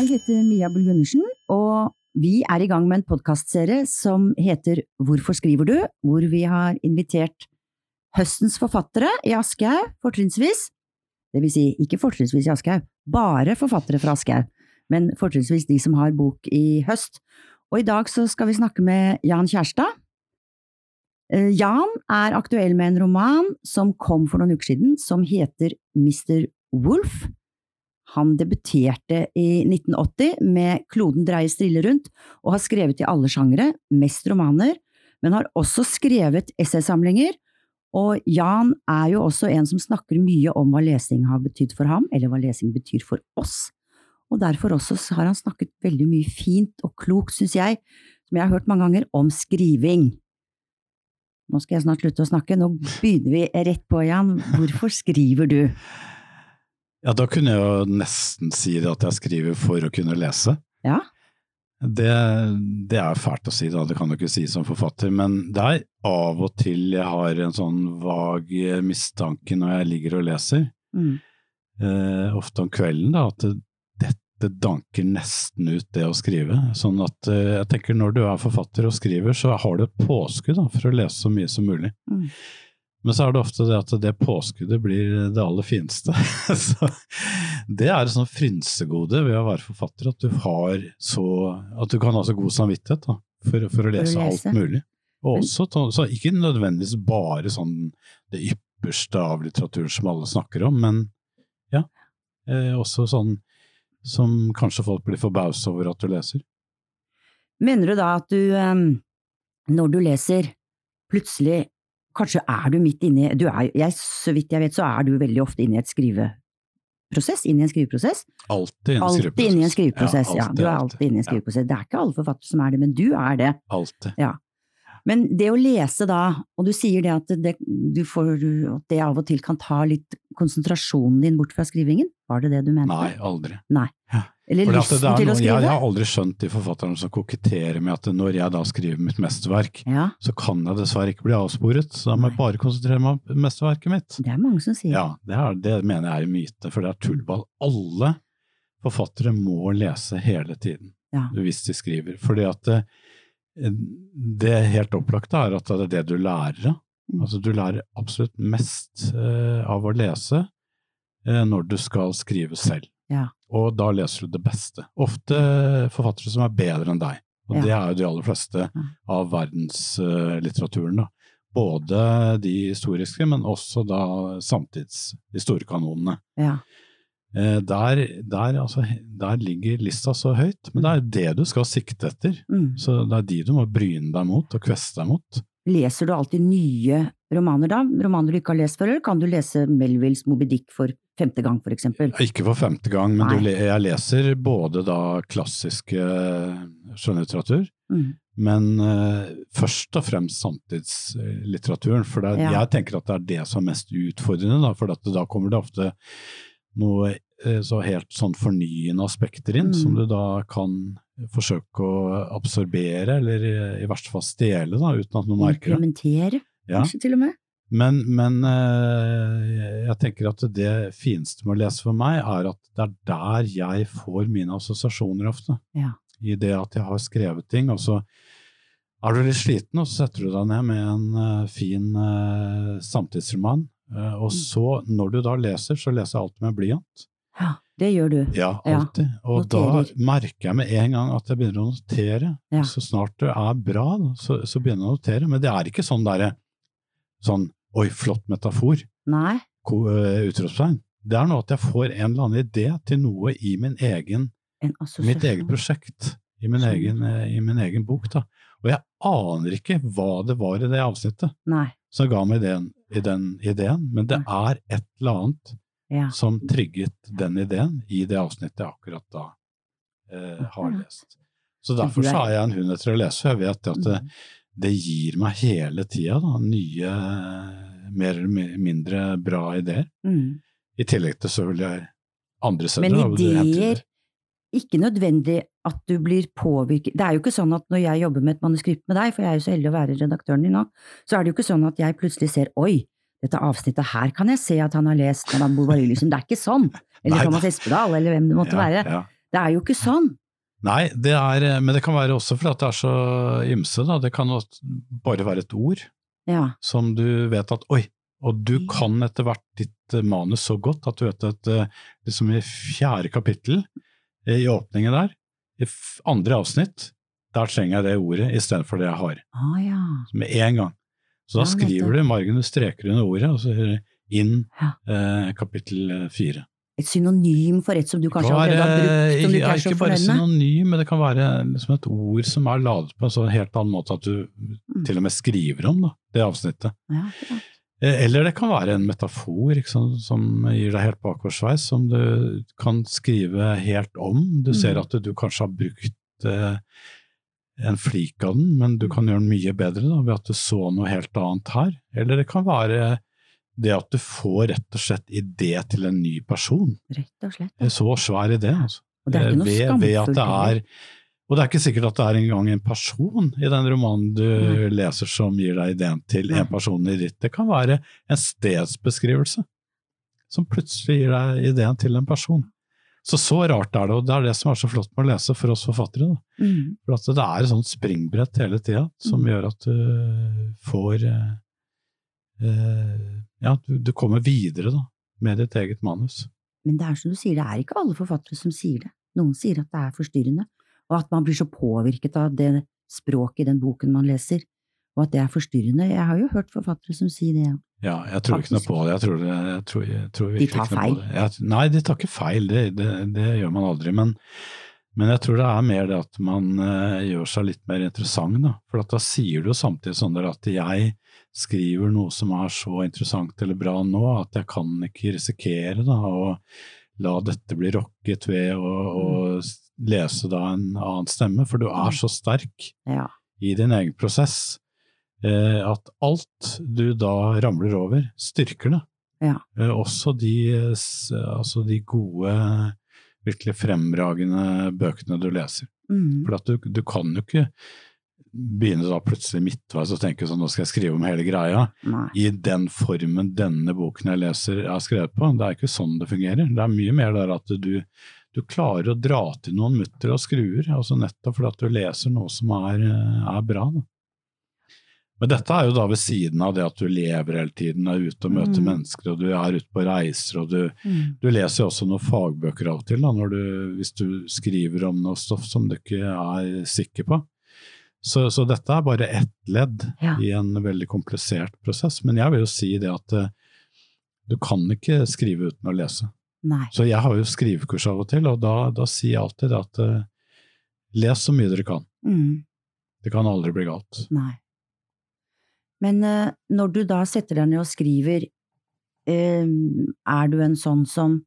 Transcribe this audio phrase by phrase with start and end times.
[0.00, 1.20] Jeg heter Mia Bull Gundersen,
[1.52, 6.40] og vi er i gang med en podkastserie som heter Hvorfor skriver du?, hvor vi
[6.48, 7.44] har invitert
[8.16, 10.70] høstens forfattere i Aschehoug, fortrinnsvis.
[11.36, 14.46] Det vil si, ikke fortrinnsvis i Aschehoug, bare forfattere fra Aschehoug,
[14.88, 17.20] men fortrinnsvis de som har bok i høst.
[17.68, 19.98] Og i dag så skal vi snakke med Jan Kjærstad.
[21.28, 25.76] Eh, Jan er aktuell med en roman som kom for noen uker siden, som heter
[25.92, 26.48] Mr.
[26.72, 27.26] Wolf.
[28.16, 32.08] Han debuterte i 1980 med Kloden dreier strille rundt,
[32.42, 34.74] og har skrevet i alle sjangere, mest romaner,
[35.22, 37.36] men har også skrevet essaysamlinger,
[37.96, 41.90] og Jan er jo også en som snakker mye om hva lesing har betydd for
[41.90, 43.70] ham, eller hva lesing betyr for oss,
[44.30, 47.80] og derfor også har han snakket veldig mye fint og klokt, synes jeg,
[48.28, 50.12] som jeg har hørt mange ganger, om skriving.
[51.50, 54.36] Nå skal jeg snart slutte å snakke, nå begynner vi rett på, Jan.
[54.54, 55.60] Hvorfor skriver du?
[57.06, 60.56] Ja, da kunne jeg jo nesten si det at jeg skriver for å kunne lese.
[60.84, 60.98] Ja.
[61.80, 62.10] Det,
[62.90, 65.62] det er fælt å si, da, det kan du ikke si som forfatter, men det
[65.64, 68.52] er av og til jeg har en sånn vag
[68.84, 71.20] mistanke når jeg ligger og leser, Mm.
[71.80, 73.54] eh, ofte om kvelden, da, at det,
[74.02, 76.56] dette danker nesten ut det å skrive.
[76.76, 80.02] Sånn at eh, jeg tenker når du er forfatter og skriver, så har du et
[80.04, 81.92] påskudd da, for å lese så mye som mulig.
[82.10, 82.26] Mm.
[83.02, 86.12] Men så er det ofte det at det påskuddet blir det aller fineste.
[86.66, 86.90] så
[87.68, 91.26] det er et sånt frynsegode ved å være forfatter, at du har så
[91.80, 93.16] At du kan ha så god samvittighet da,
[93.48, 94.52] for, for å lese alt lese.
[94.56, 94.82] mulig.
[95.24, 97.90] Og også, så ikke nødvendigvis bare sånn
[98.32, 101.02] det ypperste av litteraturen som alle snakker om, men
[101.72, 101.84] ja,
[102.48, 103.34] eh, også sånn
[104.06, 106.40] som kanskje folk blir forbauset over at du leser.
[107.60, 108.40] Mener du da at du,
[109.68, 110.54] når du leser,
[111.12, 111.66] plutselig
[112.16, 115.12] Kanskje er du midt inni du er, jeg, Så vidt jeg vet, så er du
[115.20, 118.24] veldig ofte inne i et skriveprosess, inne i en skriveprosess.
[118.50, 119.46] Alltid en skriveprosess.
[119.46, 120.44] inne i en skriveprosess, ja.
[120.48, 121.66] alltid, Du er alltid inne i en Ja, skriveprosess.
[121.70, 123.52] Det er ikke alle forfattere som er det, men du er det.
[123.70, 124.14] alltid.
[125.08, 126.18] Men det å lese da,
[126.58, 128.34] og du sier det at det, du får,
[128.74, 132.50] at det av og til kan ta litt konsentrasjonen din bort fra skrivingen, var det
[132.52, 132.92] det du mente?
[132.92, 133.56] Nei, aldri.
[134.50, 135.46] Eller For lysten er til å skrive?
[135.46, 139.04] Jeg, jeg har aldri skjønt de forfatterne som koketterer med at når jeg da skriver
[139.06, 142.60] mitt mesterverk, Ja, så kan jeg dessverre ikke bli avsporet, så da må jeg bare
[142.62, 144.18] konsentrere meg om mesterverket mitt.
[144.18, 144.90] det er mange som sier.
[144.96, 147.44] Ja, det, er, det mener jeg er en myte, for det er tullball.
[147.62, 148.14] Alle
[148.82, 151.28] forfattere må lese hele tiden Ja.
[151.34, 152.82] hvis de skriver, fordi at det,
[154.40, 156.80] det helt opplagte er at det er det du lærer av.
[157.10, 157.22] Mm.
[157.24, 160.44] Altså, du lærer absolutt mest eh, av å lese
[161.26, 162.86] eh, når du skal skrive selv.
[163.10, 163.26] Ja.
[163.50, 164.84] Og da leser du det beste.
[165.00, 165.36] Ofte
[165.94, 167.18] forfattere som er bedre enn deg.
[167.50, 167.62] Og Ja.
[167.62, 168.68] det er jo de aller fleste
[169.10, 171.00] av verdenslitteraturen.
[171.00, 171.08] Uh,
[171.52, 174.04] Både de historiske, men også da
[174.40, 176.20] samtids, de store kanonene.
[176.38, 176.60] Ja.
[177.34, 181.66] Eh, der, der, altså, der ligger lista så høyt, men det er det du skal
[181.66, 182.38] sikte etter.
[182.50, 182.76] Mm.
[182.78, 185.42] Så det er de du må bryne deg mot og kveste deg mot.
[185.68, 187.02] Leser du alltid nye
[187.34, 187.82] romaner da?
[187.84, 190.88] Romaner du ikke har lest før, eller kan du lese Melvilles Moby Dick for
[191.20, 192.14] femte gang, for eksempel?
[192.24, 194.96] Ikke for femte gang, men du, jeg leser både da
[195.28, 196.00] klassiske
[196.96, 198.12] skjønnlitteratur, Mm.
[198.38, 199.24] men uh,
[199.58, 202.04] først og fremst samtidslitteraturen.
[202.06, 202.52] For det, Ja.
[202.60, 205.58] jeg tenker at det er det som er mest utfordrende, da, for da kommer det
[205.58, 205.92] ofte
[206.78, 207.18] noe eh,
[207.64, 209.74] så helt sånn fornyende aspekter inn, Mm.
[209.82, 210.98] som du da kan
[211.32, 215.78] forsøke å absorbere, eller i, i verste fall stjele, da, uten at noen merker det.
[215.78, 216.80] Implementere, Ja.
[216.82, 217.34] kanskje til og med?
[217.72, 222.58] Men, men eh, jeg tenker at det fineste med å lese for meg, er at
[222.76, 225.58] det er der jeg får mine assosiasjoner ofte.
[225.74, 225.92] Ja.
[226.22, 228.00] I det at jeg har skrevet ting, og så
[229.02, 232.80] er du litt sliten, og så setter du deg ned med en eh, fin eh,
[232.84, 233.68] samtidsroman.
[233.94, 234.36] Eh, og Mm.
[234.36, 237.06] så, når du da leser, så leser jeg alltid med blyant.
[237.40, 238.18] Ja, det gjør du.
[238.36, 239.08] Ja, alltid.
[239.24, 239.88] Og noterer.
[239.88, 242.34] da merker jeg med en gang at jeg begynner å notere.
[242.52, 242.62] Ja.
[242.68, 243.86] Så snart det er bra,
[244.20, 245.30] så, så begynner jeg å notere.
[245.30, 246.34] Men det er ikke sånn derre
[247.24, 249.36] sånn oi, flott metafor, Nei?
[249.38, 250.80] eh, utropstegn.
[251.00, 254.30] Det er noe at jeg får en eller annen idé til noe i min egen,
[254.60, 254.74] En
[255.06, 258.10] mitt eget prosjekt, i min egen, eh, i min egen bok.
[258.12, 258.24] da.
[258.60, 261.70] Og jeg aner ikke hva det var i det avsnittet Nei.
[261.88, 265.54] som ga meg den, i den ideen, men det er et eller annet
[265.90, 266.08] Ja.
[266.14, 269.24] som trigget den ideen i det avsnittet jeg akkurat da
[270.12, 271.16] eh, har lest.
[271.62, 273.82] Så derfor er- så er jeg en hund etter å lese, og jeg vet at
[273.84, 274.08] det, Mm.
[274.58, 276.92] det gir meg hele tida nye,
[277.92, 279.86] mer eller mindre bra ideer.
[280.06, 280.40] Mm.
[280.78, 281.88] I tillegg til selvfølgelig
[282.42, 282.90] andre steder.
[282.90, 283.82] Men ideer.
[284.54, 288.20] Ikke nødvendig at du blir påvirket Det er jo ikke sånn at når jeg jobber
[288.26, 290.52] med et manuskript med deg, for jeg er jo så heldig å være redaktøren din
[290.52, 290.64] nå,
[291.06, 292.84] så er det jo ikke sånn at jeg plutselig ser oi,
[293.20, 296.08] dette avsnittet her kan jeg se at han har lest Madame Bovary, liksom.
[296.10, 296.70] Det er ikke sånn.
[297.04, 297.24] Eller Nei.
[297.28, 298.82] Thomas Espedal, eller hvem det måtte ja, være.
[298.88, 299.00] Ja.
[299.30, 300.08] Det er jo ikke sånn.
[300.66, 302.92] Nei, det er, men det kan være også fordi det er så
[303.54, 303.84] ymse.
[303.88, 303.96] Da.
[304.02, 304.32] Det kan
[305.04, 305.86] bare være et ord
[306.28, 306.50] Ja.
[306.60, 307.84] som du vet at oi,
[308.20, 311.70] og du kan etter hvert ditt eh, manus så godt at du vet at eh,
[312.08, 313.62] liksom i fjerde kapittel,
[314.28, 315.14] eh, i åpningen der,
[315.60, 315.68] i
[316.08, 316.90] andre avsnitt,
[317.32, 319.22] der trenger jeg det ordet istedenfor det jeg har.
[319.32, 319.80] Ah, ja.
[320.12, 320.76] Med en gang.
[321.30, 324.32] Så da skriver du i margen, du streker under ordet, og så hører du inn
[324.90, 326.42] eh, kapittel eh, fire.
[326.80, 329.70] Et synonym for et som du kanskje allerede har brukt, som du ja, ikke så
[329.74, 333.12] ikke bare synonym, men det kan være liksom et ord som er ladet på en
[333.18, 334.14] sånn helt annen måte at du
[334.70, 334.84] Mm.
[334.86, 336.72] til og med skriver om da, det avsnittet.
[336.90, 337.04] Ja.
[337.82, 342.42] Eh, Eller det kan være en metafor sant, som gir deg helt bakoversveis, som du
[342.58, 344.42] kan skrive helt om.
[344.42, 346.56] Du ser at at du kanskje har brukt eh,
[347.66, 350.36] en flik av den, men du kan gjøre den mye bedre da, ved at du
[350.36, 351.72] så noe helt annet her.
[351.96, 352.98] Eller det kan være
[353.60, 356.72] det at du får rett og slett idé til en ny person.
[356.96, 357.52] Rett og slett.
[357.60, 358.82] En så svær idé, altså.
[359.06, 360.58] Og det er ikke noe ved, ved at det er
[361.30, 364.24] Og det er ikke sikkert at det er engang en person i den romanen du
[364.26, 364.70] Nei.
[364.74, 367.20] leser som gir deg ideen til en person i ditt.
[367.22, 367.78] Det kan være
[368.10, 369.44] en stedsbeskrivelse
[370.30, 372.42] som plutselig gir deg ideen til en person.
[373.06, 375.10] Så så rart er det, og det er det som er så flott med å
[375.14, 376.10] lese for oss forfattere.
[376.38, 376.76] Mm.
[376.84, 379.28] For at det er et sånt springbrett hele tida som Mm.
[379.30, 381.30] gjør at du får eh,
[382.42, 384.82] eh, Ja, du, du kommer videre da,
[385.24, 386.26] med ditt eget manus.
[386.64, 388.90] Men det er som du sier, det er ikke alle forfattere som sier det.
[389.16, 390.44] Noen sier at det er forstyrrende,
[390.90, 394.44] og at man blir så påvirket av det språket i den boken man leser,
[394.96, 395.88] og at det er forstyrrende.
[395.88, 397.46] Jeg har jo hørt forfattere som sier det.
[397.48, 398.94] Ja, jeg tror ikke noe på det.
[398.94, 400.96] Jeg tror, jeg tror, jeg tror de tar feil.
[401.52, 403.94] Nei, de tar ikke feil, det, det, det gjør man aldri.
[403.96, 404.14] Men,
[405.00, 408.40] men jeg tror det er mer det at man uh, gjør seg litt mer interessant.
[408.44, 408.56] Da.
[408.68, 410.92] For at da sier du jo samtidig sånn der at jeg
[411.36, 415.96] skriver noe som er så interessant eller bra nå, at jeg kan ikke risikere da,
[415.96, 416.36] å
[417.00, 419.06] la dette bli rokket ved å, å
[419.88, 423.06] lese da en annen stemme, for du er så sterk Ja.
[423.40, 424.58] i din egen prosess,
[425.20, 428.80] at alt du da ramler over, styrker det.
[429.20, 429.36] Ja.
[429.58, 432.32] Eh, også de, eh, altså de gode,
[433.24, 435.68] virkelig fremragende bøkene du leser.
[435.92, 436.24] Mm.
[436.24, 437.50] For at du, du kan jo ikke
[438.30, 442.06] begynne da plutselig midtveis og tenke sånn, nå skal jeg skrive om hele greia, Nei.
[442.14, 445.32] i den formen denne boken jeg leser er skrevet på.
[445.36, 446.46] Det er ikke sånn det fungerer.
[446.46, 447.72] Det er mye mer der at du,
[448.32, 452.14] du klarer å dra til noen mutter og skruer, altså nettopp fordi at du leser
[452.14, 453.66] noe som er, eh, er bra.
[453.74, 453.84] Da.
[455.20, 458.00] Men dette er jo da ved siden av det at du lever hele tiden, er
[458.00, 458.68] ute og møter Mm.
[458.70, 461.18] mennesker, og du er ute på reiser, og du, Mm.
[461.20, 465.02] du leser jo også noen fagbøker av og til, da, du, hvis du skriver om
[465.02, 467.20] noe stoff som du ikke er sikker på.
[468.02, 470.16] Så, så dette er bare ett ledd Ja.
[470.18, 472.02] i en veldig komplisert prosess.
[472.02, 473.28] Men jeg vil jo si det at eh,
[474.26, 476.08] du kan ikke skrive uten å lese.
[476.42, 476.64] Nei.
[476.72, 479.78] Så jeg har jo skrivekurs av og til, og da, da sier jeg alltid at
[479.84, 480.02] uh,
[480.94, 481.84] les så mye dere kan.
[482.06, 482.44] Mm.
[483.04, 484.06] Det kan aldri bli galt.
[484.10, 484.38] Nei.
[485.84, 488.26] Men eh, når du da setter deg ned og skriver,
[489.08, 491.18] eh, er du en sånn som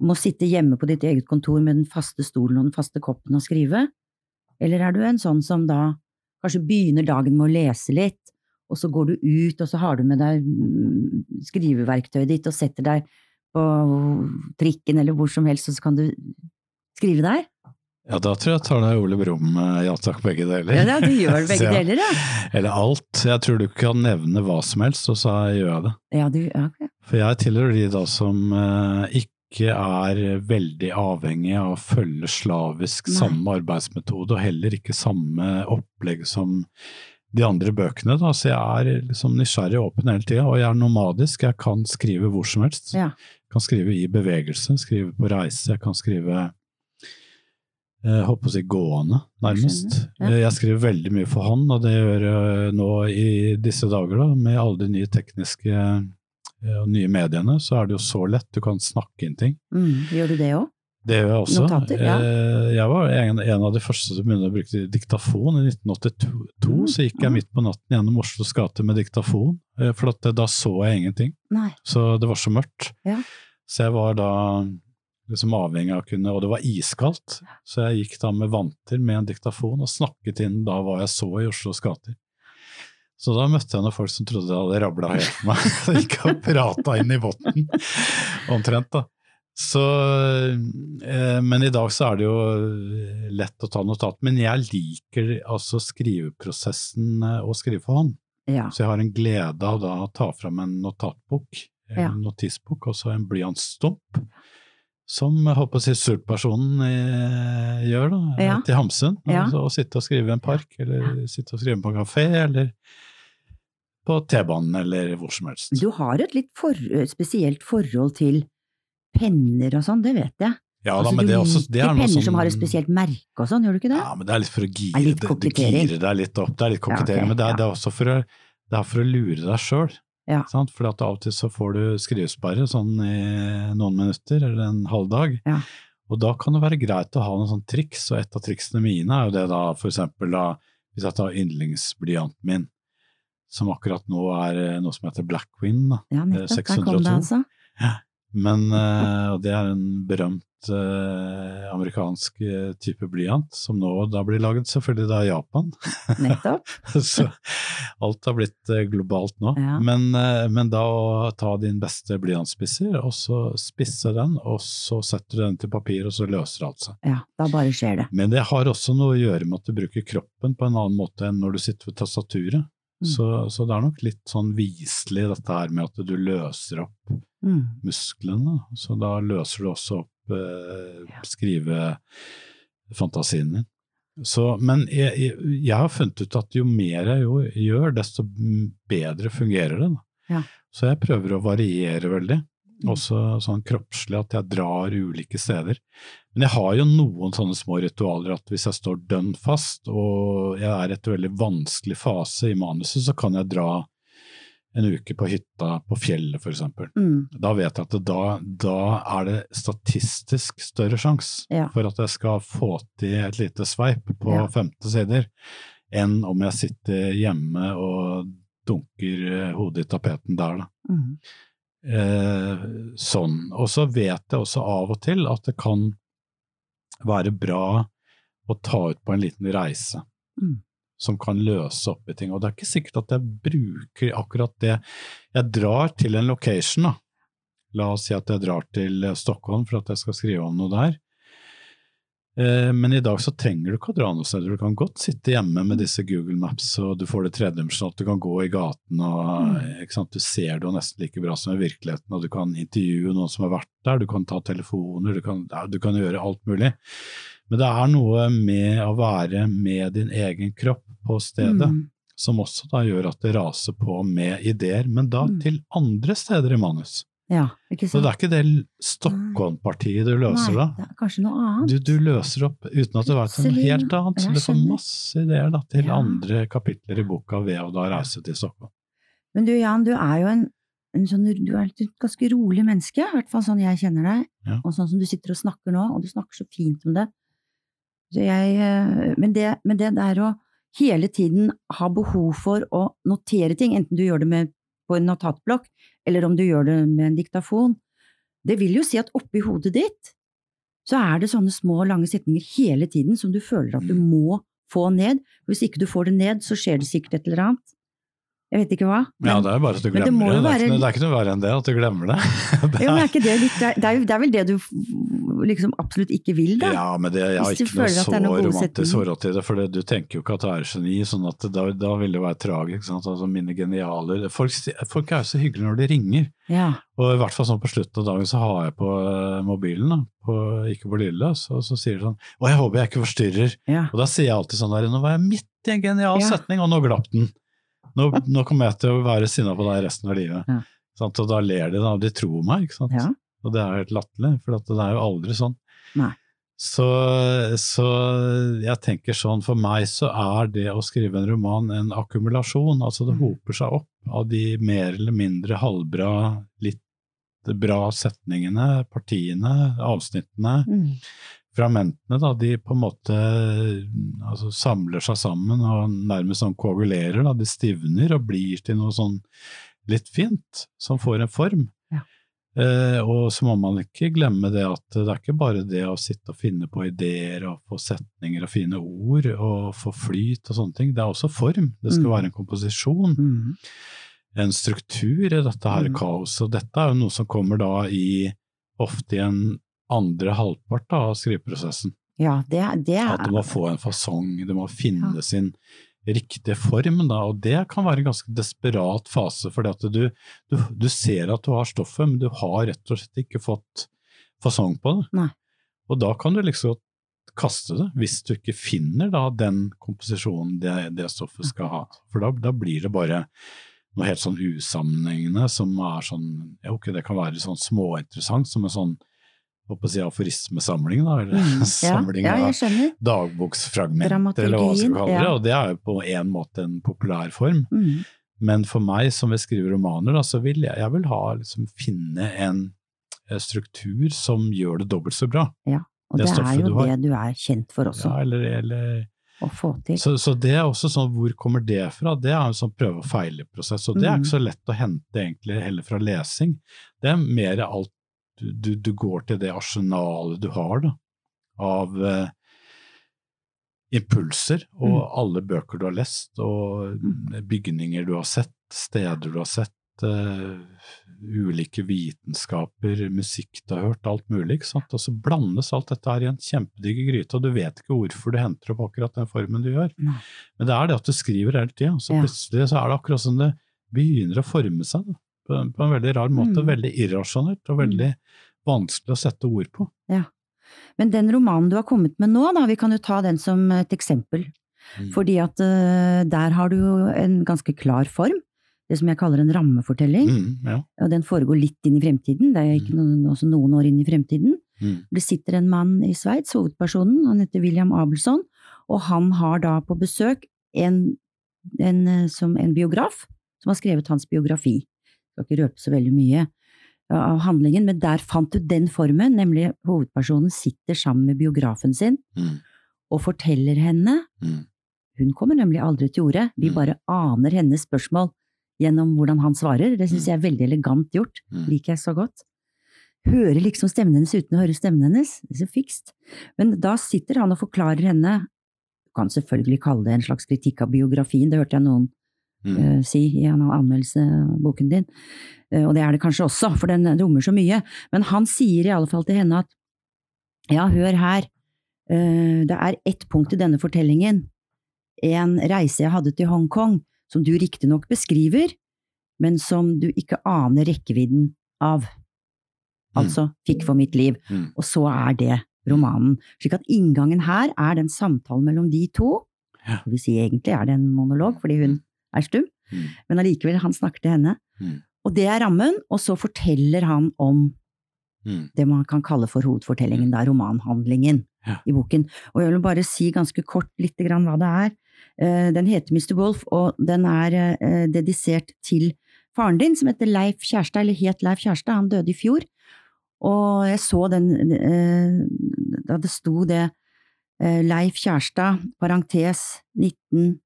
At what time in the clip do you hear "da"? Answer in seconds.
5.68-5.94, 18.18-18.32, 27.94-28.02, 38.18-38.32, 54.22-54.28, 70.36-70.44, 74.20-74.28, 78.22-78.32, 80.66-80.80, 83.36-83.46, 88.96-89.02, 99.82-99.92, 108.14-108.20, 120.94-121.00, 136.22-136.34, 139.52-139.62, 140.34-140.44, 145.90-146.00, 154.12-154.22, 155.10-155.20, 160.72-160.84, 167.40-167.48, 179.00-179.20, 207.42-207.50, 208.06-208.38, 208.40-208.76, 220.62-220.68, 236.90-236.96, 262.70-262.84, 265.10-265.26, 270.56-270.64, 275.54-275.60, 277.72-277.88, 316.60-316.72, 321.54-321.64, 321.86-321.92, 329.94-330.00, 334.02-334.08, 341.30-341.40, 341.82-341.96, 362.22-362.32, 367.26-367.32, 387.58-387.88, 390.90-391.04, 397.08-397.22, 406.00-406.12, 409.12-409.28, 412.24-412.32, 412.48-412.52, 421.06-421.18, 430.16-430.22, 450.86-450.94, 475.04-475.18, 482.54-482.66, 499.62-499.76, 526.80-526.94, 570.32-570.42, 586.08-586.16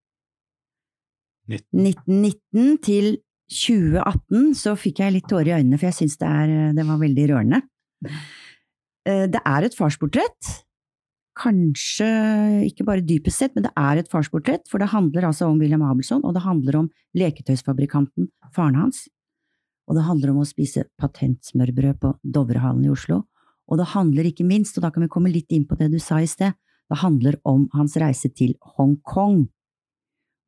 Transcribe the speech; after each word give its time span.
1919 1.49 2.79
til 2.83 3.17
2018 3.53 4.55
så 4.57 4.73
fikk 4.81 5.03
jeg 5.05 5.13
litt 5.19 5.27
tårer 5.29 5.51
i 5.53 5.57
øynene, 5.61 5.79
for 5.79 5.87
jeg 5.91 5.99
syns 6.01 6.17
det, 6.19 6.29
er- 6.29 6.73
det 6.75 6.87
var 6.89 6.99
veldig 7.03 7.27
rørende. 7.31 7.63
Eh, 9.07 9.27
Det 9.29 9.41
er 9.45 9.63
et 9.65 9.75
farsportrett. 9.77 10.65
Kanskje 11.37 12.07
ikke 12.71 12.85
bare 12.87 13.03
dypest 13.03 13.39
sett, 13.43 13.55
men 13.57 13.65
det 13.65 13.73
er 13.77 13.99
et 13.99 14.09
farsportrett, 14.09 14.69
for 14.71 14.79
det 14.79 14.89
handler 14.93 15.27
altså 15.27 15.49
om 15.51 15.59
William 15.59 15.83
Abelson, 15.83 16.23
og 16.25 16.33
det 16.35 16.43
handler 16.45 16.77
om 16.79 16.91
leketøysfabrikanten, 17.19 18.29
faren 18.55 18.77
hans. 18.77 19.09
Og 19.89 19.97
det 19.97 20.05
handler 20.07 20.31
om 20.31 20.39
å 20.45 20.47
spise 20.49 20.85
patentsmørbrød 21.01 21.99
på 22.01 22.15
Dovrehallen 22.25 22.85
i 22.87 22.93
Oslo. 22.95 23.25
Og 23.69 23.79
det 23.79 23.89
handler 23.93 24.25
ikke 24.31 24.47
minst, 24.47 24.79
og 24.79 24.83
da 24.87 24.91
kan 24.91 25.03
vi 25.03 25.09
komme 25.09 25.33
litt 25.33 25.51
inn 25.53 25.67
på 25.67 25.77
det 25.77 25.91
du 25.91 25.99
sa 25.99 26.17
i 26.23 26.27
sted, 26.27 26.55
det 26.89 26.99
handler 27.01 27.35
om 27.45 27.69
hans 27.75 27.97
reise 27.97 28.29
til 28.33 28.55
Hongkong. 28.77 29.49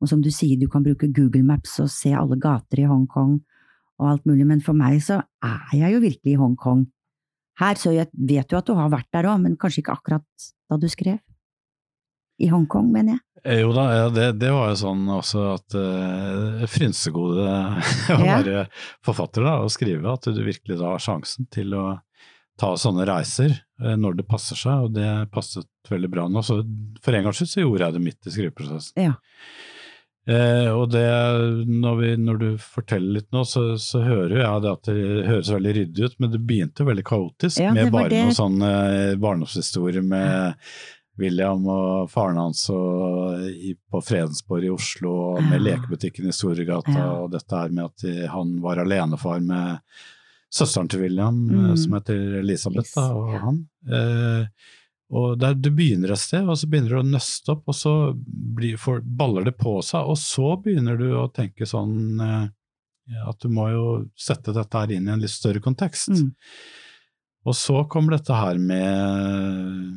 Og 0.01 0.09
som 0.11 0.21
du 0.21 0.29
sier, 0.33 0.57
du 0.61 0.67
kan 0.69 0.83
bruke 0.85 1.07
Google 1.09 1.43
Maps 1.47 1.79
og 1.81 1.89
se 1.89 2.11
alle 2.13 2.37
gater 2.41 2.83
i 2.83 2.89
Hongkong 2.89 3.39
og 3.97 4.09
alt 4.11 4.27
mulig, 4.29 4.45
men 4.45 4.59
for 4.61 4.77
meg 4.77 4.99
så 5.01 5.23
er 5.43 5.71
jeg 5.73 5.95
jo 5.95 6.01
virkelig 6.03 6.35
i 6.35 6.37
Hongkong 6.37 6.83
her, 7.57 7.79
så 7.81 7.89
jeg 7.95 8.11
vet 8.13 8.51
jo 8.53 8.59
at 8.59 8.67
du 8.69 8.75
har 8.77 8.91
vært 8.93 9.07
der 9.15 9.25
òg, 9.31 9.39
men 9.41 9.55
kanskje 9.57 9.81
ikke 9.81 9.95
akkurat 9.97 10.49
da 10.69 10.77
du 10.77 10.85
skrev? 10.93 11.17
I 12.37 12.51
Hongkong, 12.51 12.91
mener 12.93 13.15
jeg. 13.15 13.21
Eh, 13.49 13.61
Jo 13.63 13.71
da, 13.73 13.85
ja, 13.95 14.09
det, 14.13 14.27
det 14.37 14.51
var 14.53 14.67
jo 14.69 14.75
sånn 14.83 15.07
også 15.09 15.45
at 15.55 15.77
eh, 15.79 16.65
frynsegode 16.69 17.47
å 18.13 18.19
Ja. 18.27 18.65
forfatter 19.05 19.47
da, 19.47 19.55
og 19.65 19.71
skrive, 19.73 20.05
at 20.13 20.29
du 20.29 20.43
virkelig 20.45 20.77
da 20.77 20.91
har 20.93 21.01
sjansen 21.01 21.49
til 21.49 21.73
å 21.73 21.87
ta 22.61 22.75
sånne 22.77 23.05
reiser 23.09 23.55
eh, 23.81 23.95
når 23.97 24.19
det 24.21 24.27
passer 24.29 24.57
seg, 24.61 24.85
og 24.85 24.93
det 24.93 25.09
passet 25.33 25.65
veldig 25.89 26.11
bra 26.13 26.27
nå. 26.29 26.45
Så 26.45 26.59
for 27.01 27.17
en 27.17 27.25
gangs 27.25 27.41
skyld 27.41 27.49
så 27.55 27.65
gjorde 27.65 27.87
jeg 27.89 27.97
det 27.97 28.03
midt 28.05 28.29
i 28.29 28.35
skriveprosessen. 28.37 29.01
Ja. 29.09 29.17
Eh, 30.27 30.67
og 30.75 30.89
det, 30.91 31.05
når, 31.71 31.95
vi, 32.01 32.09
når 32.19 32.39
du 32.41 32.47
forteller 32.59 33.13
litt 33.21 33.29
nå, 33.31 33.45
så, 33.47 33.61
så 33.79 34.01
hører 34.03 34.41
jeg 34.41 34.63
det 34.65 34.71
at 34.73 34.89
det 34.89 35.27
høres 35.29 35.51
veldig 35.55 35.73
ryddig 35.77 36.03
ut, 36.09 36.17
men 36.19 36.33
det 36.33 36.41
begynte 36.49 36.87
veldig 36.87 37.05
kaotisk 37.07 37.61
Ja, 37.63 37.71
med 37.77 37.93
bare 37.95 38.09
noen 38.11 38.35
sånne 38.35 38.71
barndomshistorier 39.23 40.03
med 40.03 40.57
William 41.17 41.63
og 41.71 42.11
faren 42.13 42.37
hans 42.37 42.65
i, 43.49 43.71
på 43.89 44.01
Fredensborg 44.05 44.67
i 44.67 44.69
Oslo, 44.75 45.13
og 45.31 45.39
med 45.47 45.57
Ja. 45.61 45.63
lekebutikken 45.71 46.27
i 46.29 46.35
Storegata, 46.35 46.91
Ja. 46.93 47.07
og 47.23 47.31
dette 47.33 47.55
her 47.63 47.69
med 47.73 47.85
at 47.85 48.03
de, 48.03 48.27
han 48.29 48.51
var 48.61 48.77
alenefar 48.83 49.39
med 49.41 49.79
søsteren 50.53 50.87
til 50.91 51.01
William, 51.07 51.39
eh, 51.49 51.71
Mm. 51.71 51.77
som 51.77 51.93
heter 51.97 52.39
Elisabeth, 52.43 52.91
da, 52.95 53.07
og 53.15 53.31
ja. 53.33 53.39
han. 53.47 53.63
Eh, 53.89 54.45
og 55.09 55.37
der 55.39 55.53
Du 55.55 55.69
begynner 55.71 56.11
et 56.11 56.19
sted, 56.19 56.43
og 56.49 56.57
så 56.59 56.67
begynner 56.67 56.89
du 56.89 56.99
å 56.99 57.07
nøste 57.07 57.53
opp, 57.53 57.63
og 57.71 57.75
så 57.75 57.93
blir, 58.27 58.77
for, 58.77 58.99
baller 59.01 59.45
det 59.47 59.55
på 59.57 59.77
seg, 59.81 60.03
og 60.03 60.17
så 60.19 60.55
begynner 60.61 60.97
du 60.99 61.11
å 61.15 61.29
tenke 61.31 61.65
sånn 61.65 62.19
eh, 62.19 62.49
at 63.27 63.39
du 63.39 63.47
må 63.47 63.69
jo 63.71 63.85
sette 64.19 64.51
dette 64.51 64.75
her 64.81 64.91
inn 64.91 65.07
i 65.07 65.11
en 65.13 65.21
litt 65.23 65.31
større 65.31 65.61
kontekst. 65.63 66.09
Mm. 66.11 66.33
Og 67.47 67.55
så 67.55 67.85
kommer 67.87 68.17
dette 68.17 68.35
her 68.35 68.57
med 68.59 69.93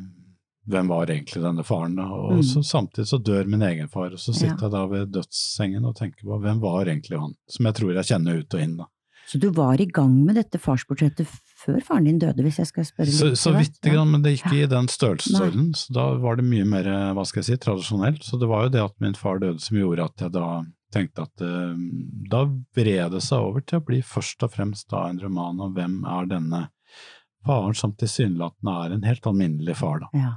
hvem 0.71 0.87
var 0.87 1.09
egentlig 1.11 1.41
denne 1.43 1.65
faren, 1.67 1.97
da? 1.99 2.05
og 2.07 2.37
Mm. 2.37 2.43
så 2.47 2.61
samtidig 2.63 3.07
så 3.09 3.17
dør 3.19 3.47
min 3.51 3.61
egen 3.67 3.89
far, 3.89 4.11
og 4.13 4.19
så 4.21 4.31
sitter 4.33 4.55
Ja. 4.55 4.69
jeg 4.69 4.71
da 4.71 4.85
ved 4.87 5.11
dødssengen 5.11 5.85
og 5.85 5.95
tenker 5.97 6.23
på 6.23 6.39
hvem 6.39 6.61
var 6.61 6.85
egentlig 6.85 7.19
han, 7.19 7.33
som 7.49 7.65
jeg 7.65 7.73
tror 7.75 7.93
jeg 7.93 8.05
kjenner 8.05 8.39
ut 8.39 8.53
og 8.53 8.61
inn. 8.61 8.77
da. 8.77 8.85
Så 9.27 9.39
du 9.39 9.49
var 9.51 9.81
i 9.81 9.85
gang 9.85 10.23
med 10.25 10.35
dette 10.35 10.59
farsportrettet 10.59 11.27
før 11.61 11.79
faren 11.85 12.07
din 12.09 12.19
døde, 12.21 12.43
hvis 12.45 12.57
jeg 12.61 12.69
skal 12.69 12.85
spørre 12.87 13.07
litt? 13.09 13.17
Så, 13.19 13.31
så 13.39 13.53
vidt, 13.55 13.79
Ja. 13.87 14.03
men 14.07 14.21
det 14.25 14.35
gikk 14.37 14.53
i 14.57 14.65
den 14.71 14.89
størrelsesorden. 14.91 15.71
Så 15.77 15.93
da 15.95 16.05
var 16.21 16.37
det 16.39 16.45
mye 16.49 16.65
mer 16.67 16.89
hva 17.15 17.25
skal 17.27 17.41
jeg 17.43 17.49
si, 17.51 17.57
tradisjonelt. 17.65 18.23
Så 18.25 18.39
det 18.41 18.49
var 18.51 18.65
jo 18.67 18.73
det 18.75 18.83
at 18.83 18.95
min 19.03 19.17
far 19.17 19.39
døde 19.43 19.61
som 19.63 19.77
gjorde 19.77 20.05
at 20.09 20.25
jeg 20.25 20.33
da 20.35 20.47
tenkte 20.91 21.23
at 21.23 21.41
eh, 21.45 21.75
da 22.31 22.43
vred 22.75 23.13
det 23.15 23.21
seg 23.23 23.39
over 23.39 23.63
til 23.63 23.79
å 23.79 23.85
bli 23.87 24.01
først 24.03 24.43
og 24.43 24.51
fremst 24.51 24.89
da 24.91 25.05
en 25.07 25.21
roman 25.23 25.61
om 25.63 25.73
hvem 25.77 26.01
er 26.03 26.27
denne 26.33 26.65
faren 27.47 27.73
som 27.77 27.93
tilsynelatende 27.97 28.73
er 28.85 28.95
en 28.97 29.05
helt 29.07 29.27
alminnelig 29.29 29.77
far, 29.79 30.01
da. 30.03 30.09
Ja. 30.13 30.33